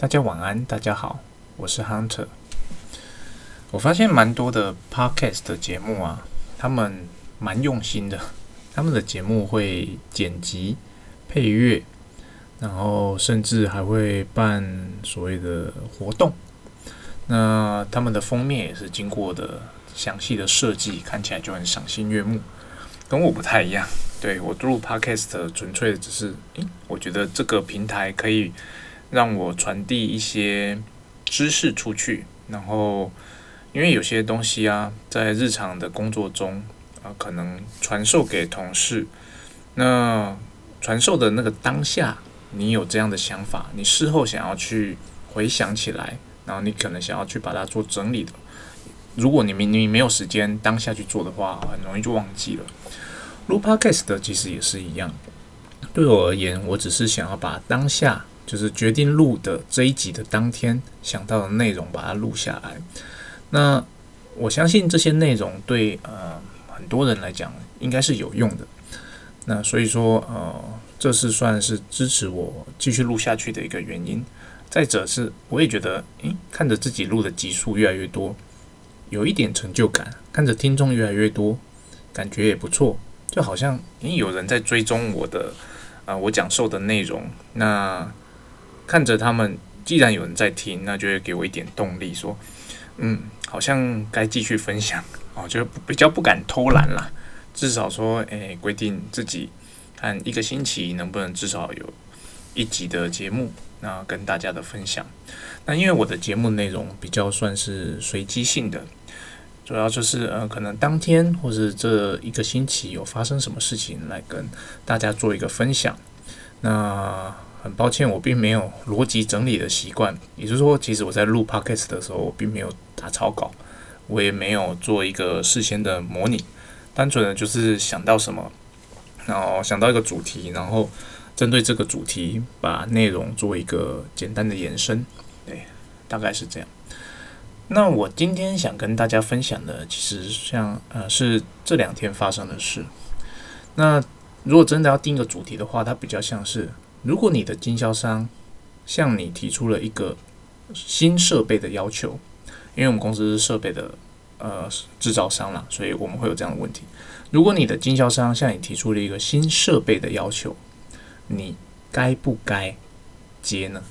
[0.00, 1.18] 大家晚安，大家好，
[1.56, 2.28] 我是 Hunter。
[3.72, 6.24] 我发现蛮多的 Podcast 的节目啊，
[6.56, 7.08] 他们
[7.40, 8.16] 蛮用心的，
[8.72, 10.76] 他们的节目会剪辑、
[11.28, 11.82] 配乐，
[12.60, 16.32] 然后甚至还会办所谓的活动。
[17.26, 19.62] 那他们的封面也是经过的
[19.96, 22.38] 详细的设计，看起来就很赏心悦目。
[23.08, 23.84] 跟我不太一样，
[24.20, 28.52] 对我录 Podcast 纯粹只是，诶，我觉得这个平台可以。
[29.10, 30.78] 让我传递一些
[31.24, 33.10] 知识出去，然后
[33.72, 36.62] 因为有些东西啊，在日常的工作中
[37.02, 39.06] 啊，可能传授给同事，
[39.74, 40.36] 那
[40.80, 42.18] 传授的那个当下，
[42.52, 44.96] 你有这样的想法，你事后想要去
[45.32, 48.32] 回想起来，然后你可能想要去把它做整理的，
[49.16, 52.64] 如果你明你没有时间当下去做的话，很容易就忘记了。
[53.46, 55.10] 录 Podcast 的其实也是一样，
[55.94, 58.26] 对我而言，我只是想要把当下。
[58.48, 62.78] 就是决定录的这一集的当天想到的内容，把它录下来。
[63.50, 63.84] 那
[64.36, 68.66] 我相信这些内容对呃很多人来讲应该是有用的。
[69.44, 70.64] 那所以说呃
[70.98, 74.24] 这是算是支持我继续录下去的一个原因。
[74.70, 78.34] 再者是我也觉得，诶，看着自己录的集数越来越多，
[79.10, 81.58] 有一点成就感；看着听众越来越多，
[82.14, 82.98] 感觉也不错。
[83.30, 85.52] 就好像诶有人在追踪我的
[86.06, 88.10] 啊我讲授的内容，那。
[88.88, 92.36] 看着他们，既然有人在听，那就会给我一点动力，说，
[92.96, 97.10] 嗯，好像该继续分享哦，就比较不敢偷懒啦。
[97.54, 99.50] 至少说，诶，规定自己
[99.94, 101.92] 看一个星期能不能至少有
[102.54, 105.04] 一集的节目，那跟大家的分享。
[105.66, 108.84] 那因为我的节目内容比较算是随机性的，
[109.64, 114.48] 主要就是呃，可能当天或者这一个星期有发生什么事情来跟
[114.86, 115.94] 大家做一个分享。
[116.62, 120.16] 那很抱歉，我并没有逻辑整理的习惯。
[120.36, 123.50] 也就是说，其实我在录 podcast 的时候，我并没有打草稿，
[124.06, 126.44] 我也没有做一个事先的模拟，
[126.94, 128.52] 单纯的就是想到什么，
[129.26, 130.88] 然后想到一个主题，然后
[131.34, 135.04] 针对这个主题把内容做一个简单的延伸。
[135.44, 135.64] 对，
[136.06, 136.68] 大概是这样。
[137.68, 142.84] 那我今天想跟大家分享的，其实像呃是这两天发生的事。
[143.74, 144.02] 那
[144.44, 146.70] 如果真的要定一个主题的话，它比较像是。
[147.08, 148.28] 如果你的经销商
[148.84, 150.14] 向你提出了一个
[150.74, 152.18] 新设备的要求，
[152.76, 153.92] 因为我们公司是设备的
[154.36, 154.68] 呃
[155.00, 156.82] 制造商啦，所以我们会有这样的问题。
[157.30, 160.54] 如果你的经销商向你提出了一个新设备的要求，
[161.28, 161.56] 你
[161.90, 162.76] 该不该
[163.40, 163.82] 接呢？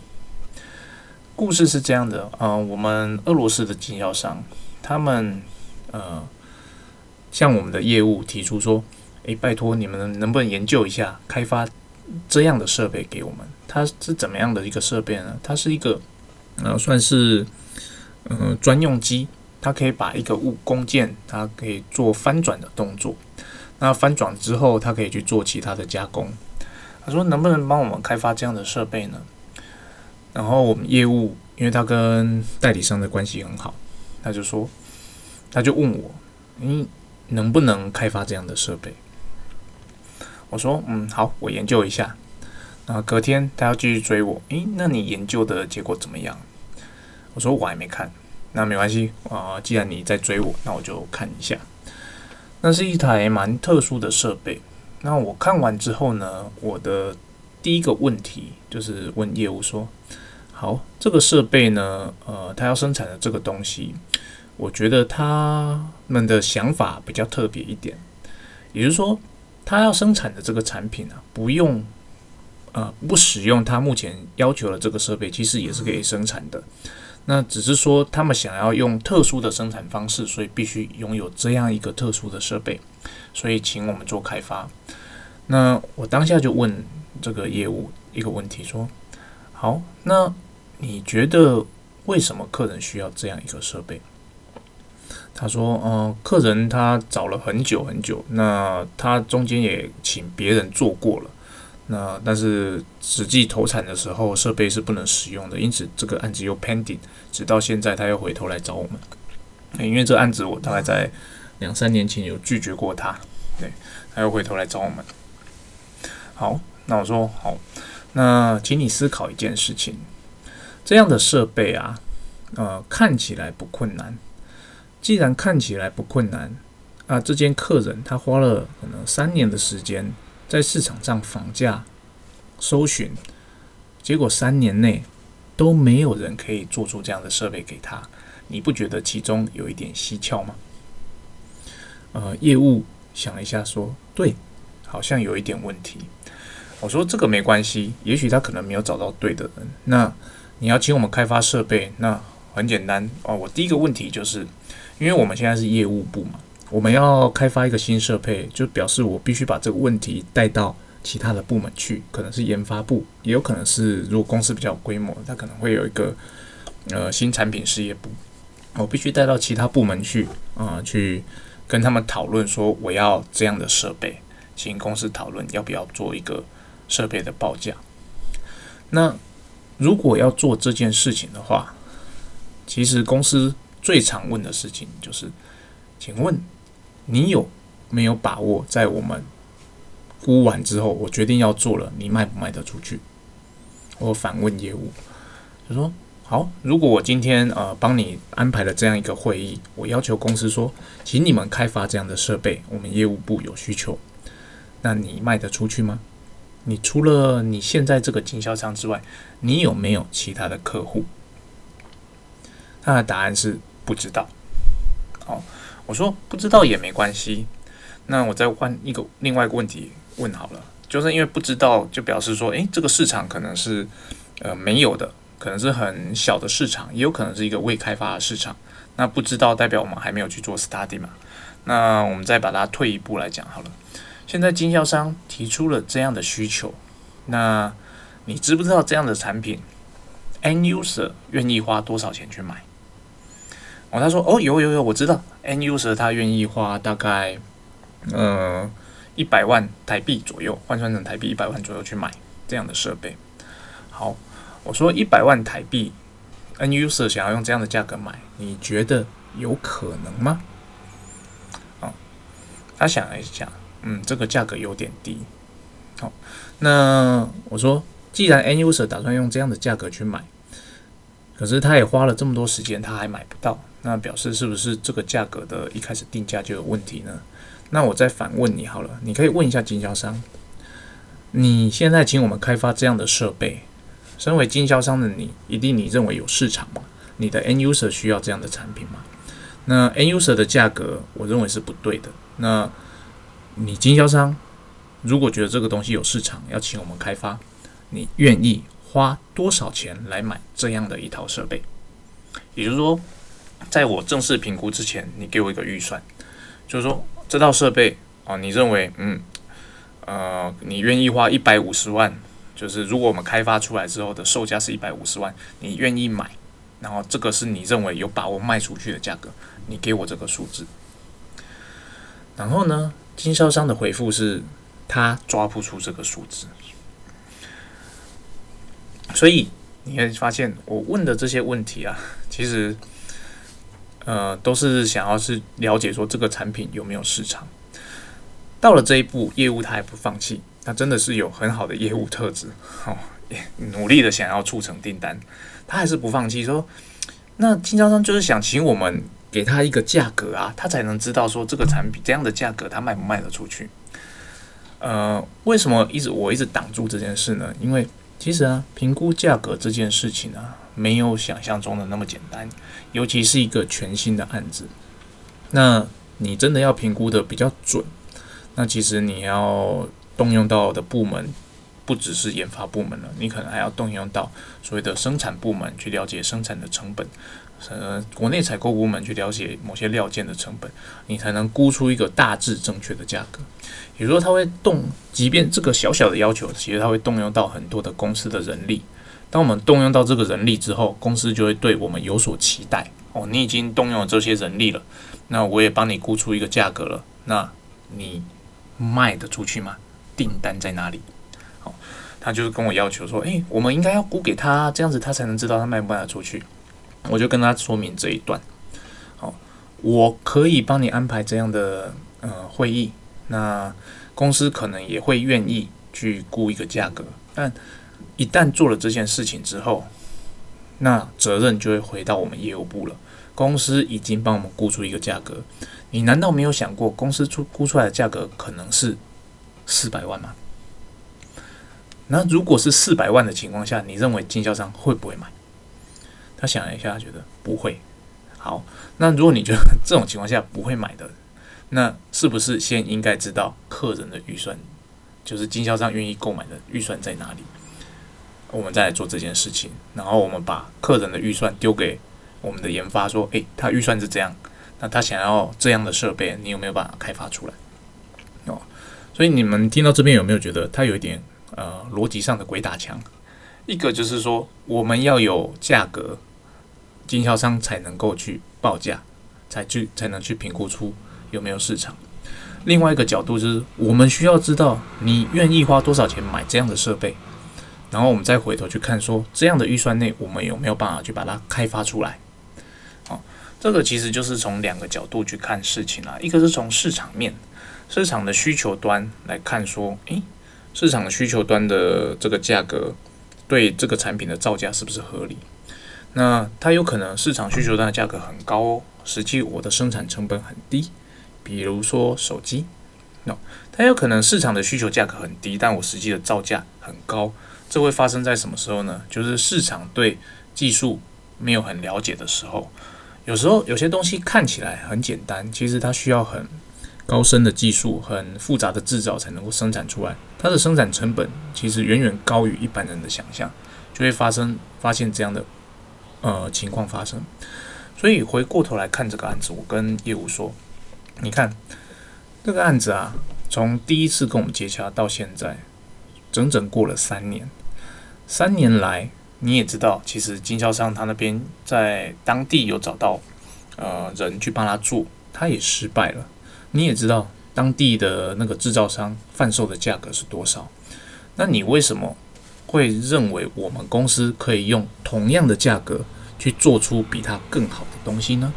[1.36, 4.44] 故事是这样的啊，我们俄罗斯的经销商，
[4.84, 5.42] 他们
[5.92, 6.24] 呃
[7.32, 8.84] 向我们的业务提出说
[9.26, 11.68] ：“诶，拜托你们能不能研究一下开发？”
[12.30, 15.38] 这样的设备给我们，它是怎么样的一个设备呢？
[15.44, 16.00] 它是一个，
[16.64, 17.46] 呃，算是，
[18.30, 19.28] 嗯，专用机，
[19.62, 23.16] 它可以把一个物工件，它可以做翻转的动作。
[23.80, 26.32] 那翻转之后，它可以去做其他的加工。
[27.06, 29.22] 他说，能不能帮我们开发这样的设备呢？
[30.34, 33.74] 然后我们业务，因为他跟代理商的关系很好，
[34.22, 34.70] 他就说，
[35.52, 36.12] 他就问我，
[36.58, 36.88] 你
[37.30, 38.94] 能不能开发这样的设备？
[40.50, 42.16] 我说嗯好，我研究一下。
[42.90, 46.40] 那隔天他要继续追我，诶，那你研究的结果怎么样？
[47.34, 48.10] 我说我还没看，
[48.54, 49.60] 那没关系啊。
[49.62, 51.58] 既然你在追我，那我就看一下。
[52.62, 54.62] 那是一台蛮特殊的设备。
[55.02, 57.14] 那我看完之后呢，我的
[57.62, 59.90] 第一个问题就是问业务说：
[60.54, 63.94] 好，这个设备呢，呃，他要生产的这个东西，
[64.56, 67.98] 我觉得他们的想法比较特别一点，
[68.72, 69.20] 也就是说。
[69.68, 71.84] 他要生产的这个产品啊，不用，
[72.72, 76.64] 呃，不使用他目前要求的这个设备，其实也是可以生产的。
[77.26, 82.80] 那只是说他们想要用特殊的生产方式，所以必须拥有这样一个特殊的设备，
[83.34, 84.70] 所以请我们做开发。
[85.48, 86.86] 那我当下就问
[87.22, 88.88] 这个业务一个问题，说：
[89.52, 90.34] 好，那
[90.78, 91.66] 你觉得
[92.06, 94.00] 为什么客人需要这样一个设备？
[95.34, 101.30] 他说：“嗯，客人他找了很久很久，那他中间也请别人做过了，
[101.88, 106.98] 那但是实际投产的时候设备是不能使用的，因此这个案子又 pending，
[107.32, 109.88] 直到现在他又回头来找我们。
[109.88, 111.10] 因为这案子我大概在
[111.60, 113.16] 两三年前有拒绝过他，
[113.60, 113.72] 对，
[114.16, 115.06] 他又回头来找我们。
[116.34, 117.56] 好，那我说好，
[118.14, 119.98] 那请你思考一件事情，
[120.84, 122.00] 这样的设备啊，
[122.56, 124.18] 呃，看起来不困难。”
[125.02, 126.54] 既然看起来不困难
[127.08, 130.12] 啊，这间客人他花了可能三年的时间
[130.50, 131.84] 在市场上房价、
[132.60, 133.12] 搜寻，
[134.02, 135.04] 结果三年内
[135.56, 138.02] 都没有人可以做出这样的设备给他，
[138.48, 140.56] 你不觉得其中有一点蹊跷吗？
[142.14, 142.84] 呃，业务
[143.14, 144.36] 想了一下，说：“对，
[144.86, 146.00] 好像有一点问题。”
[146.80, 149.68] 我说：“这个没关系，也许他可能没有找到对的人。
[149.86, 150.12] 那
[150.60, 152.20] 你要请我们开发设备，那
[152.54, 153.36] 很简单哦。
[153.36, 154.48] 我第一个问题就是，
[155.00, 156.40] 因为我们现在是业务部嘛，
[156.70, 166.14] 我们要开发一个新设备，就表示我必须把这个问题带到。”其他的部门去，可能是研发部，也有可能是如果公司比较规模，它可能会有一个
[166.90, 168.10] 呃新产品事业部，
[168.76, 171.24] 我必须带到其他部门去啊，去
[171.66, 174.20] 跟他们讨论说我要这样的设备，
[174.54, 176.44] 请公司讨论要不要做一个
[176.90, 177.74] 设备的报价。
[178.90, 179.16] 那
[179.78, 181.74] 如果要做这件事情的话，
[182.66, 183.56] 其实公司
[183.88, 185.32] 最常问的事情就是，
[185.98, 186.38] 请问
[187.06, 187.48] 你有
[187.90, 189.24] 没有把握在我们？
[190.26, 193.00] 估完之后，我决定要做了，你卖不卖得出去？
[193.98, 194.92] 我反问业务，
[195.70, 195.90] 就说
[196.26, 200.74] 好，如果我今天呃帮你安排了这样一个会议，我要求公司说，
[201.06, 203.98] 请你们开发这样的设备，我们业务部有需求，
[204.82, 206.00] 那你卖得出去吗？
[206.66, 209.02] 你除了你现在这个经销商之外，
[209.40, 211.06] 你有没有其他的客户？
[212.82, 214.28] 他的答案是不知道。
[215.26, 215.42] 好，
[215.86, 217.48] 我说不知道也没关系，
[218.08, 219.94] 那我再换一个另外一个问题。
[220.18, 223.88] 问好了，就是因为不知道，就表示说，诶，这个市场可能是
[224.42, 228.56] 呃没有的，可能是很小的市场，也有可能是一个未开发的市场。
[228.96, 231.10] 那不知道代表我们还没有去做 study 嘛？
[231.66, 233.72] 那我们再把它退一步来讲好了。
[234.26, 236.74] 现在经销商提出了这样的需求，
[237.28, 237.72] 那
[238.26, 239.60] 你知不知道这样的产品
[240.42, 242.64] ，end user 愿意花多少钱去买？
[243.92, 247.38] 哦，他说，哦，有有有，我知道，n user 他愿意花大概，
[248.12, 248.70] 呃。
[249.18, 252.14] 一百万台币左右换算成台币一百万左右去买
[252.48, 253.18] 这样的设备。
[253.90, 254.16] 好，
[254.64, 255.92] 我说一百万台币
[256.60, 260.40] ，N user 想要用这样的价格买，你觉得有可能吗？
[261.82, 261.92] 啊，
[262.78, 263.52] 他想了一下，
[263.82, 265.18] 嗯，这个价格有点低。
[266.00, 266.14] 好，
[266.60, 270.24] 那我说，既然 N user 打算用这样的价格去买，
[271.38, 277.20] 可是他也花了这么多时间，他还买不到，那表示是不是这个价格的一开始定价就有问题呢？
[277.70, 280.22] 那我再反问你好了，你可以问一下经销商，
[281.32, 283.62] 你现在请我们开发这样的设备，
[284.18, 286.82] 身为经销商的你，一定你认为有市场吗？
[287.18, 289.04] 你的 end user 需要这样的产品吗？
[289.66, 292.10] 那 end user 的价格，我认为是不对的。
[292.38, 292.70] 那
[293.56, 294.36] 你经销商
[295.02, 297.38] 如果觉得这个东西有市场，要请我们开发，
[297.90, 298.64] 你愿意
[298.98, 301.62] 花多少钱来买这样的一套设备？
[302.56, 303.00] 也就是说，
[303.70, 306.02] 在我正式评估之前，你给我一个预算，
[306.68, 307.06] 就是说。
[307.30, 309.22] 这套设备啊，你认为嗯
[310.06, 312.18] 呃，你愿意花一百五十万？
[312.56, 316.32] 就是如果我们开发出来之后的售价是一百五十万，你愿意买？
[316.80, 319.30] 然后这个是你认为有把握卖出去的价格，
[319.68, 320.66] 你给我这个数字。
[322.38, 324.42] 然后呢，经销商的回复是
[324.88, 326.48] 他抓不出这个数字，
[329.14, 329.50] 所以
[329.84, 331.98] 你会发现我问的这些问题啊，
[332.30, 332.76] 其实。
[334.06, 337.46] 呃，都是想要是了解说这个产品有没有市场。
[338.62, 342.48] 到了这一步，业务他还不放弃，他真的是有很好的业务特质，
[342.86, 342.96] 哦，
[343.74, 345.20] 努力的想要促成订单，
[345.68, 346.42] 他还是不放弃。
[346.46, 346.66] 说，
[347.36, 353.70] 那经销商就是想请我们给他一个价格啊，他才能知道说这个产品这样的价格他卖不卖得出去。
[354.80, 357.54] 呃，为什么一直我一直挡住这件事呢？
[357.60, 357.86] 因为
[358.20, 360.58] 其实啊，评估价格这件事情啊。
[360.80, 362.48] 没有想象中的那么简单，
[362.92, 364.66] 尤其是一个全新的案子。
[365.50, 365.84] 那
[366.20, 367.84] 你真的要评估的比较准，
[368.54, 371.34] 那其实你要动用到的部门
[371.84, 374.32] 不只是研发部门了，你可能还要动用到
[374.62, 377.08] 所谓的生产部门去了解生产的成本，
[377.70, 380.72] 呃，国内采购部门去了解某些料件的成本，
[381.08, 383.40] 你才能估出一个大致正确的价格。
[383.98, 388.82] 也就是说，它会动，即便这个小小的要求，其实它会动用到很多的公司的人力。
[389.30, 392.90] 当我们动用到这个人力之后，公司就会对我们有所期待。
[393.14, 394.82] 哦，你已经动用了这些人力了，
[395.30, 397.50] 那我也帮你估出一个价格了，那
[397.96, 398.22] 你
[398.78, 399.76] 卖得出去吗？
[400.16, 401.02] 订单在哪里？
[401.60, 401.74] 好，
[402.22, 406.44] 他就是跟我要求说，诶，我们应该要估给他，这样子他才能知道他卖不卖得出去。
[407.10, 408.40] 我就跟他说明这一段。
[409.18, 409.34] 好，
[409.82, 412.92] 我可以帮你安排这样的呃会议，
[413.28, 413.74] 那
[414.16, 417.52] 公司可能也会愿意去估一个价格，但。
[418.16, 419.86] 一旦做了这件事情之后，
[420.80, 422.96] 那责任就会回到我们业务部了。
[423.36, 425.44] 公司已经帮我们估出一个价格，
[425.92, 428.98] 你难道没有想过，公司出估出来的价格可能是
[429.68, 430.34] 四百万吗？
[432.08, 435.28] 那如果是四百万的情况下，你认为经销商会不会买？
[436.38, 437.80] 他想了一下，他觉得不会。
[438.38, 438.64] 好，
[438.98, 441.10] 那如果你觉得 这种情况下不会买的，
[441.70, 444.58] 那是不是先应该知道客人的预算，
[445.26, 447.40] 就是经销商愿意购买的预算在哪里？
[448.52, 452.00] 我们再来做这件事情，然后我们把客人的预算丢给
[452.42, 454.34] 我们的研发，说：诶，他预算是这样，
[454.80, 457.54] 那他想要这样的设备，你有没有办法开发出来？
[458.46, 458.62] 哦，
[459.14, 461.22] 所以你们听到这边有没有觉得他有一点
[461.56, 462.98] 呃逻辑上的鬼打墙？
[463.66, 466.18] 一个就是说，我们要有价格，
[467.08, 469.02] 经销商才能够去报价，
[469.50, 470.94] 才去才能去评估出
[471.32, 471.96] 有没有市场。
[472.66, 477.16] 另外一个角度就是，我们需要知道你愿意花多少钱买这样的设备，
[477.90, 482.20] 然后我们再回头去看说，这样的预算内我们有没有办法去把它开发出来。
[483.08, 483.24] 好，
[483.60, 486.18] 这个其实就是从两个角度去看事情啦。
[486.20, 487.34] 一个是从市场面，
[487.88, 490.22] 市场的需求端来看说，诶，
[490.74, 492.94] 市场的需求端的这个价格。
[493.48, 495.38] 对这个产品的造价是不是合理？
[496.14, 500.90] 那它有可能市场需求端的价格很高哦，实际我的生产成本很低。
[501.44, 502.66] 比如说手机，
[503.24, 503.38] 那
[503.72, 507.32] 它有可能市场的需求价格很低，但我实际的造价很高。
[507.70, 509.02] 这会发生在什么时候呢？
[509.10, 510.18] 就是市场对
[510.56, 511.00] 技术
[511.38, 512.72] 没有很了解的时候。
[513.26, 516.48] 有时候有些东西看起来很简单，其实它需要很。
[517.10, 523.50] 高深的技术、很复杂的制造才能够生产出来，它的生产成本其实远远高于一般人的想象，
[523.94, 525.46] 就会发生发现这样的
[526.28, 527.22] 呃情况发生。
[527.98, 530.54] 所以回过头来看这个案子，我跟业务说
[531.24, 531.56] ：“你看
[532.44, 533.14] 这个案子啊，
[533.50, 535.58] 从第一次跟我们接洽到现在，
[536.32, 537.50] 整整过了三年。
[538.28, 543.20] 三年来，你也知道，其实经销商他那边在当地有找到
[543.78, 546.28] 呃人去帮他做，他也失败了。”
[546.72, 550.70] 你也知道当地的那个制造商贩售的价格是多少？
[551.38, 552.16] 那你为什么
[552.68, 556.02] 会认为我们公司可以用同样的价格
[556.40, 558.54] 去做出比它更好的东西呢？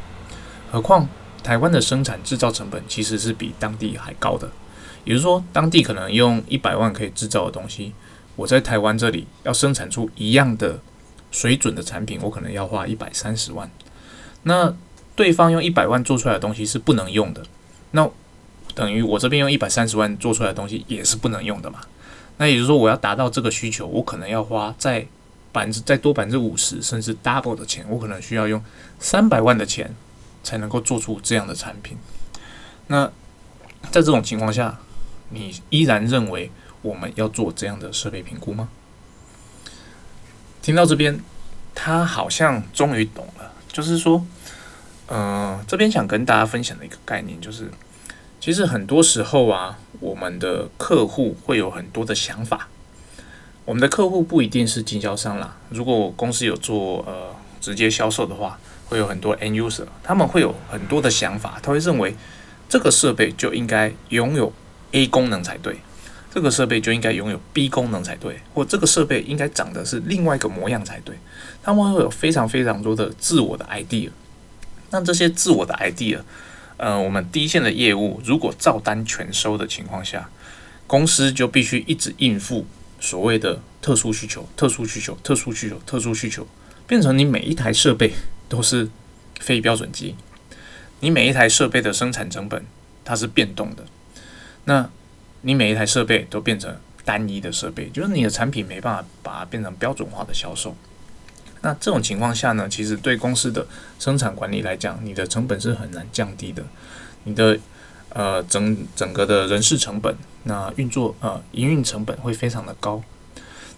[0.70, 1.08] 何况
[1.42, 4.49] 台湾的生产制造成本其实是比当地还高的，
[5.04, 7.92] 也就是说，当地可能用一百万可以制造的东西，
[8.37, 10.78] 我在台湾这里要生产出一样的
[11.30, 13.70] 水准的产品，我可能要花一百三十万。
[14.42, 14.75] 那
[15.16, 17.42] 对方用一百万做出来的东西是不能用的。
[17.90, 18.08] 那
[18.75, 21.80] 等于我这边用一百三十万做出来的东西也是不能用的嘛？
[22.37, 25.06] 那也就是说，我要达到这个需求，我可能要花在
[25.52, 28.62] 百分之再多百分之五十，甚至 double 的钱，我可能需要用
[28.99, 29.95] 三百万的钱
[30.42, 31.97] 才能够做出这样的产品。
[32.88, 33.07] 那
[33.90, 34.78] 在这种情况下，
[35.30, 36.50] 你依然认为
[36.83, 38.69] 我们要做这样的设备评估吗？
[40.62, 41.21] 听到这边，
[41.75, 44.26] 他好像终于懂了，就是说。
[45.12, 47.69] 嗯，这边想跟大家分享的一个概念就是，
[48.38, 52.69] 其实很多时候啊，我们的客户会有很多的想法。
[53.70, 62.16] 我们的客户不一定是经销商啦，如果公司有做呃直接销售的话，会有很多 end user，他们会有很多的想法，他会认为
[62.68, 64.52] 这个设备就应该拥有
[64.90, 65.76] A 功能才对，
[66.34, 71.14] 这个设备就应该拥有 B 功能才对，或这个设备应该长得是另外一个模样才对。
[71.62, 74.10] 他们会有非常非常多的自我的 idea。
[74.90, 76.18] 那这些自我的 idea，
[76.76, 80.28] 呃，我们第一线的业务如果照单全收的情况下，
[80.88, 82.66] 公司就必须一直应付
[83.00, 86.47] 所谓的特殊需求、特殊需求、特殊需求、特殊需求，
[86.87, 88.12] 变成你每一台设备
[88.49, 88.88] 都是
[89.40, 90.14] 非标准机，
[91.00, 92.64] 你每一台设备的生产成本
[93.04, 93.85] 它是变动的，
[94.66, 94.88] 那
[95.40, 100.76] 你每一台设备都变成单一的设备，就是你的产品没办法把它变成标准化的销售。
[101.62, 103.66] 那这种情况下呢，其实对公司的
[103.99, 106.62] 生产管理来讲，你的成本是很难降低的。
[107.25, 107.59] 你的
[108.11, 113.02] 呃整整个的人事成本，那运作呃营运成本会非常的高。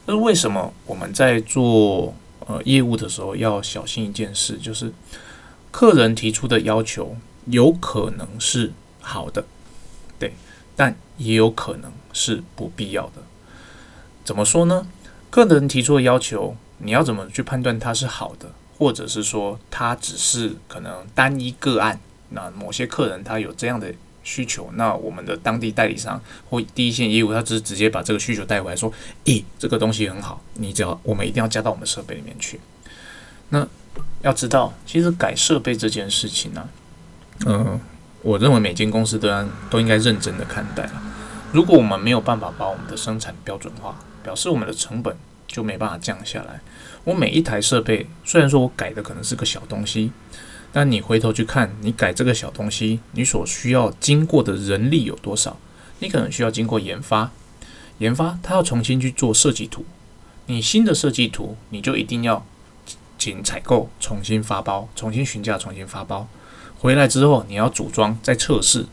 [0.07, 2.14] 那为什么我们在做
[2.47, 4.92] 呃业务的时候要小心一件事，就是
[5.71, 7.16] 客人提出的要求
[7.47, 9.45] 有可能是好的，
[10.19, 10.35] 对，
[10.75, 13.23] 但也有可能是不必要的。
[14.25, 14.87] 怎么说呢？
[15.31, 16.57] 客人提出的要求。
[16.85, 22.00] 你要怎么去判断它是好的，或者是说它只是可能单一个案？
[22.31, 28.93] 那某些客人他有这样的需求，那我们的当地代理商或第一线业务，他只是直接把这个需求带回来，说
[29.26, 32.61] ：“诶，这个东西很好，你只要我们一定要加到我们设备里面去。”
[33.50, 33.67] 那
[34.23, 36.69] 要知道，其实改设备这件事情呢，
[37.47, 37.81] 嗯，
[38.23, 40.88] 我认为每间公司都要都应该认真的看待。
[41.52, 45.17] 如果我们没有办法把我们的生产标准化，表示我们的成本。
[45.45, 46.59] 就没办法降下来。
[47.05, 50.11] 我每一台设备，虽然说我改的可能是个小东西，
[50.73, 55.59] 但你回头去看，你改这个小东西，你所需要经过的人力有多少？
[55.99, 57.31] 你可能需要经过研发，
[57.99, 59.85] 研发它要重新去做设计图。
[60.47, 62.45] 你新的设计图，你就一定要
[63.19, 66.26] 请采购重新发包，重新询价，重新发包。
[66.79, 68.87] 回来之后，你要组装再测试。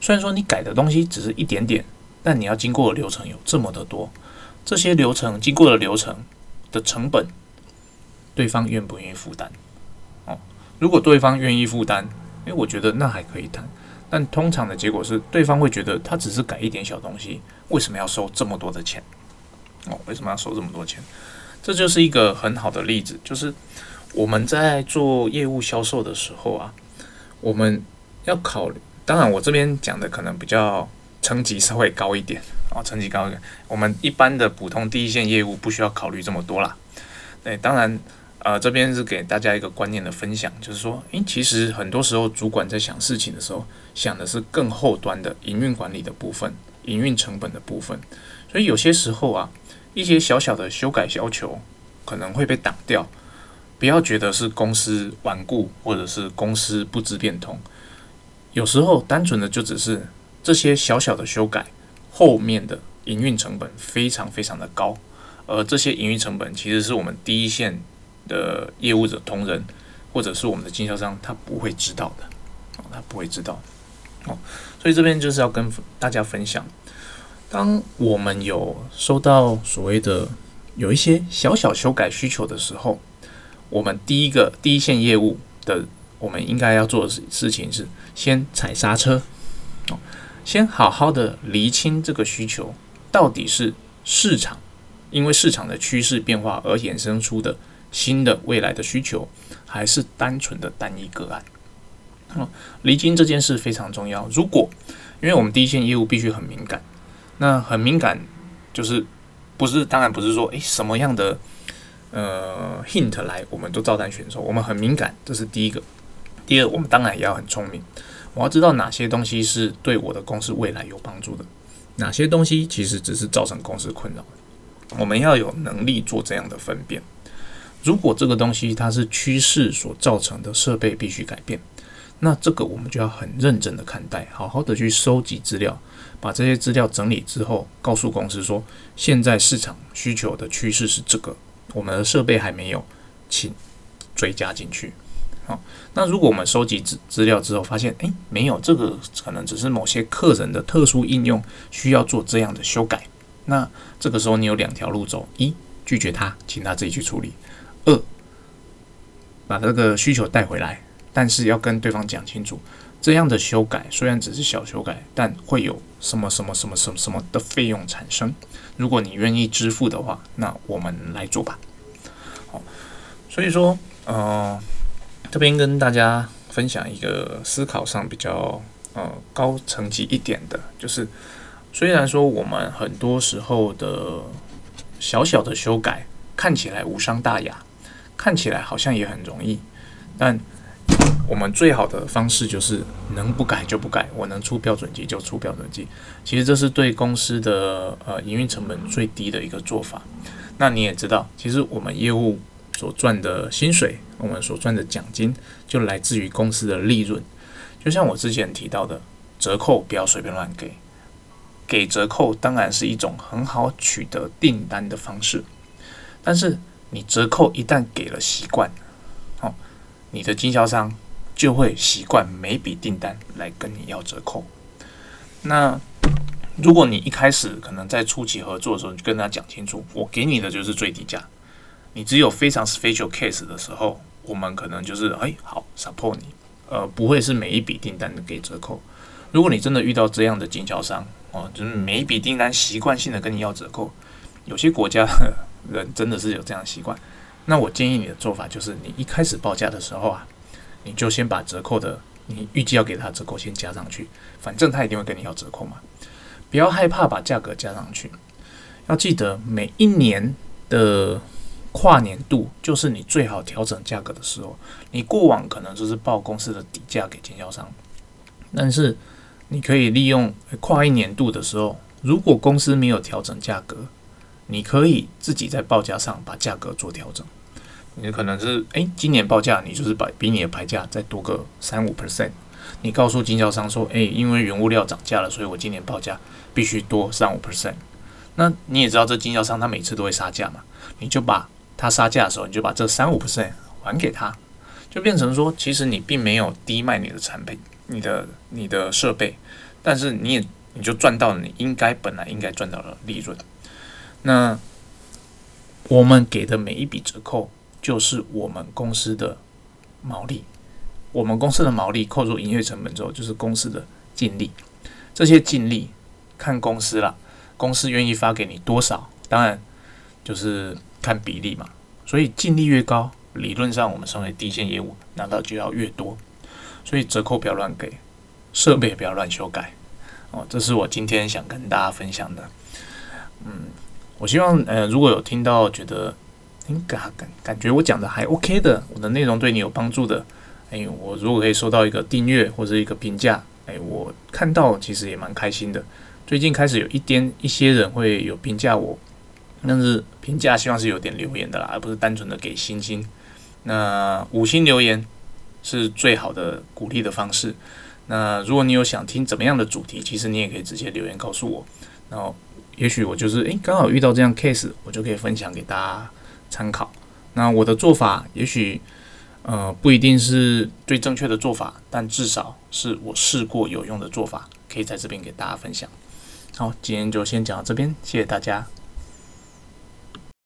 [0.00, 1.84] 虽然说你改的东西只是一点点，
[2.22, 4.10] 但你要经过的流程有这么的多。
[4.64, 6.24] 这些流程经过的流程
[6.70, 7.26] 的成本，
[8.34, 9.50] 对方愿不愿意负担？
[10.78, 12.06] 如果对方愿意负担，
[12.46, 13.66] 诶，我觉得那还可以谈。
[14.10, 19.02] 但通常的结果是，对方会觉得他只是改一点小东西，为什么要收这么多的钱？
[19.86, 21.02] 哦，为什么要收这么多钱？
[21.62, 23.52] 这就是一个很好的例子，就是
[24.12, 26.72] 我们在做业务销售的时候啊，
[27.40, 27.82] 我们
[28.24, 28.76] 要考虑。
[29.04, 30.88] 当然，我这边讲的可能比较
[31.22, 32.40] 层级稍微高一点
[32.70, 33.40] 哦，层级高一点。
[33.66, 36.76] 我们一般的普通第一线业务不需要考虑这么多啦。
[37.42, 37.98] 对，当然。
[38.44, 46.52] 呃，这边是给大家一个观念的分享，就是说，诶，其实很多时候主管在想事情的时候，想的是更后端的营运管理的部分、
[46.84, 47.98] 营运成本的部分，
[48.52, 49.50] 所以有些时候啊，
[49.94, 51.58] 一些小小的修改要求
[52.04, 53.08] 可能会被挡掉。
[53.78, 57.58] 不要觉得是公司顽固，或者是公司不知变通，
[58.52, 60.06] 有时候单纯的就只是
[60.42, 61.64] 这些小小的修改
[62.10, 64.94] 后面的营运成本非常非常的高，
[65.46, 67.82] 而这些营运成本其实是我们第一线。
[68.28, 69.64] 的业务者同仁，
[70.12, 72.24] 或者是我们的经销商，他不会知道的，
[72.78, 73.60] 哦，他不会知道，
[74.26, 74.38] 哦，
[74.80, 76.64] 所以这边就是要跟大家分享，
[77.50, 80.28] 当我们有收到所谓的
[80.76, 82.98] 有一些小小修改需求的时候，
[83.70, 85.84] 我们第一个第一线业务的，
[86.18, 89.22] 我们应该要做的事事情是先踩刹车，
[89.90, 89.98] 哦，
[90.44, 92.74] 先好好的厘清这个需求
[93.12, 94.58] 到底是市场
[95.10, 97.56] 因为市场的趋势变化而衍生出的。
[97.94, 99.28] 新的未来的需求，
[99.64, 101.44] 还是单纯的单一个案？
[102.34, 102.48] 嗯，
[102.82, 104.28] 离经这件事非常重要。
[104.32, 104.68] 如果
[105.22, 106.82] 因为我们第一线业务必须很敏感，
[107.38, 108.18] 那很敏感
[108.72, 109.06] 就是
[109.56, 111.38] 不是当然不是说诶什么样的
[112.10, 114.40] 呃 hint 来我们都照单选收。
[114.40, 115.80] 我们很敏感，这是第一个。
[116.44, 117.80] 第二，我们当然也要很聪明。
[118.34, 121.44] 我要知道哪些东西是对我的公司未来有帮助的，
[121.96, 124.24] 哪些东西其实只是造成公司困扰。
[124.98, 127.00] 我们要有能力做这样的分辨。
[127.84, 131.60] 如果这个东西它是趋势所造成的设备必须改变，
[132.20, 135.78] 那这个我们就要很认真的看待，好好的去收集资料，
[136.18, 138.64] 把这些资料整理之后，告诉公司说，
[138.96, 141.36] 现在市场需求的趋势是这个，
[141.74, 142.82] 我们的设备还没有，
[143.28, 143.52] 请
[144.16, 144.94] 追加进去。
[145.46, 145.60] 好，
[145.92, 153.06] 那如果我们收集资资料之后发现，诶，没有这个，可能只是某些客人的特殊应用需要做这样的修改，
[153.44, 153.68] 那
[154.00, 155.52] 这个时候你有两条路走：一，
[155.84, 157.34] 拒绝他，请他自己去处理。
[157.84, 158.00] 二，
[159.46, 162.60] 把这个需求带回来，但是要跟对方讲清楚，
[163.00, 168.34] 这样的修改虽然只是小修改，但会有什么什么什么什么什么的费用产生。
[168.76, 171.58] 如果你愿意支付的话，那我们来做吧。
[172.50, 172.62] 好，
[173.28, 174.58] 所以说，呃，
[175.30, 178.60] 这边跟大家分享一个思考上比较
[178.94, 181.06] 呃高层级一点的，就是
[181.72, 184.22] 虽然说我们很多时候的
[184.98, 187.63] 小小的修改看起来无伤大雅。
[188.24, 189.58] 看起来好像也很容易，
[190.16, 190.40] 但
[191.28, 192.82] 我们最好的方式就是
[193.14, 195.86] 能不改就不改，我能出标准机就出标准机。
[196.24, 200.00] 其实这是对公司的呃营运成本最低的一个做法。
[200.56, 202.38] 那你也知道，其实我们业务
[202.74, 205.34] 所赚的薪水，我们所赚的奖金，
[205.68, 207.22] 就来自于公司的利润。
[207.84, 209.02] 就像我之前提到的，
[209.38, 210.72] 折扣不要随便乱给，
[211.66, 215.44] 给折扣当然是一种很好取得订单的方式，
[216.22, 216.58] 但是。
[216.94, 218.70] 你折扣一旦给了习惯，
[219.40, 219.52] 好，
[220.12, 220.94] 你的经销商
[221.34, 224.44] 就会习惯每笔订单来跟你要折扣。
[225.42, 225.80] 那
[226.56, 231.20] 如果你一开始可能在初期合作的时候，你就跟他讲清楚，我给你的就是最低价。
[231.94, 236.26] 你只有非常 special case 的时候，我们可能就是哎好 support 你，
[236.70, 238.80] 呃，不会是每一笔订单都给折扣。
[239.32, 243.90] 如果你真的遇到这样的经销商哦，就是每一笔订单习惯性的跟你要折扣，
[244.44, 245.04] 有些国家。
[245.72, 246.98] 人真的是有这样的习惯，
[247.46, 250.26] 那我建议你的做法就是，你一开始报价的时候啊，
[250.84, 254.08] 你就先把折扣的你预计要给他折扣先加上去，
[254.40, 255.78] 反正他一定会跟你要折扣嘛。
[256.50, 258.10] 不要害怕把价格加上去，
[258.86, 260.34] 要记得每一年
[260.68, 261.20] 的
[261.72, 264.56] 跨年度就是你最好调整价格的时候。
[264.92, 267.68] 你过往可能就是报公司的底价给经销商，
[268.54, 268.96] 但是
[269.48, 273.86] 你可以利用跨一年度的时候，如果公司没有调整价格。
[274.46, 277.26] 你可以自己在报价上把价格做调整。
[277.96, 282.30] 你可能是诶，今年报价你就是把比你的牌价再多个三五 percent。
[282.82, 286.18] 你告诉经销商说，诶，因为原物料涨价了，所以我今年报价
[286.52, 287.74] 必须多三五 percent。
[288.36, 290.60] 那你也知道这经销商他每次都会杀价嘛，
[290.98, 293.52] 你就把他杀价的时候，你就把这三五 percent
[293.82, 294.36] 还给他，
[294.90, 299.36] 就变成说，其实你并没有低卖你的产品、你的你的设备，
[299.82, 303.36] 但是你也你就赚到你应该本来应该赚到的利润。
[304.26, 304.58] 那
[305.88, 307.50] 我们给的每一笔折扣，
[307.82, 309.36] 就是我们公司的
[310.02, 310.44] 毛利。
[311.12, 314.50] 我们公司的毛利扣除营业成本之后，就是公司的净利。
[315.12, 315.90] 这些净利
[316.38, 317.14] 看公司了，
[317.56, 319.60] 公司愿意发给你多少，当然
[320.24, 321.68] 就是看比例嘛。
[322.06, 326.16] 所以净利越高，理论上我们身为低线业务拿到就要越多。
[326.82, 327.98] 所以折扣不要乱给，
[328.54, 329.74] 设备不要乱修改。
[330.30, 332.48] 哦，这是我今天想跟大家分享的。
[333.44, 333.68] 嗯，
[334.18, 336.14] 我希望呃，如果有听到觉得
[336.86, 340.24] 感感感觉我讲的还 OK 的，我的内容对你有帮助的。
[340.70, 345.84] 哎，我如果可以收到一个订阅或者一个评价，哎，我看到其实也蛮开心的。
[346.26, 348.98] 最近开始有一点一些人会有评价我，
[349.66, 353.06] 但是评价希望是有点留言的啦，而不是单纯的给星星。
[353.64, 355.04] 那五星留言
[355.62, 357.54] 是最好的鼓励的方式。
[358.06, 361.66] 那如果你有想听怎么样的主题，其实你也可以直接留言告诉我。
[362.10, 362.34] 然后
[362.76, 366.10] 也许我就是诶刚好遇到这样 case，我就可以分享给大家
[366.50, 366.92] 参考。
[367.34, 368.80] 那我的做法也许。
[369.46, 375.86] 呃，不一定是最正确的做法，但至少是我试过有用的做法，可以在这边给大家分享。
[376.56, 378.66] 好，今天就先讲到这边，谢谢大家。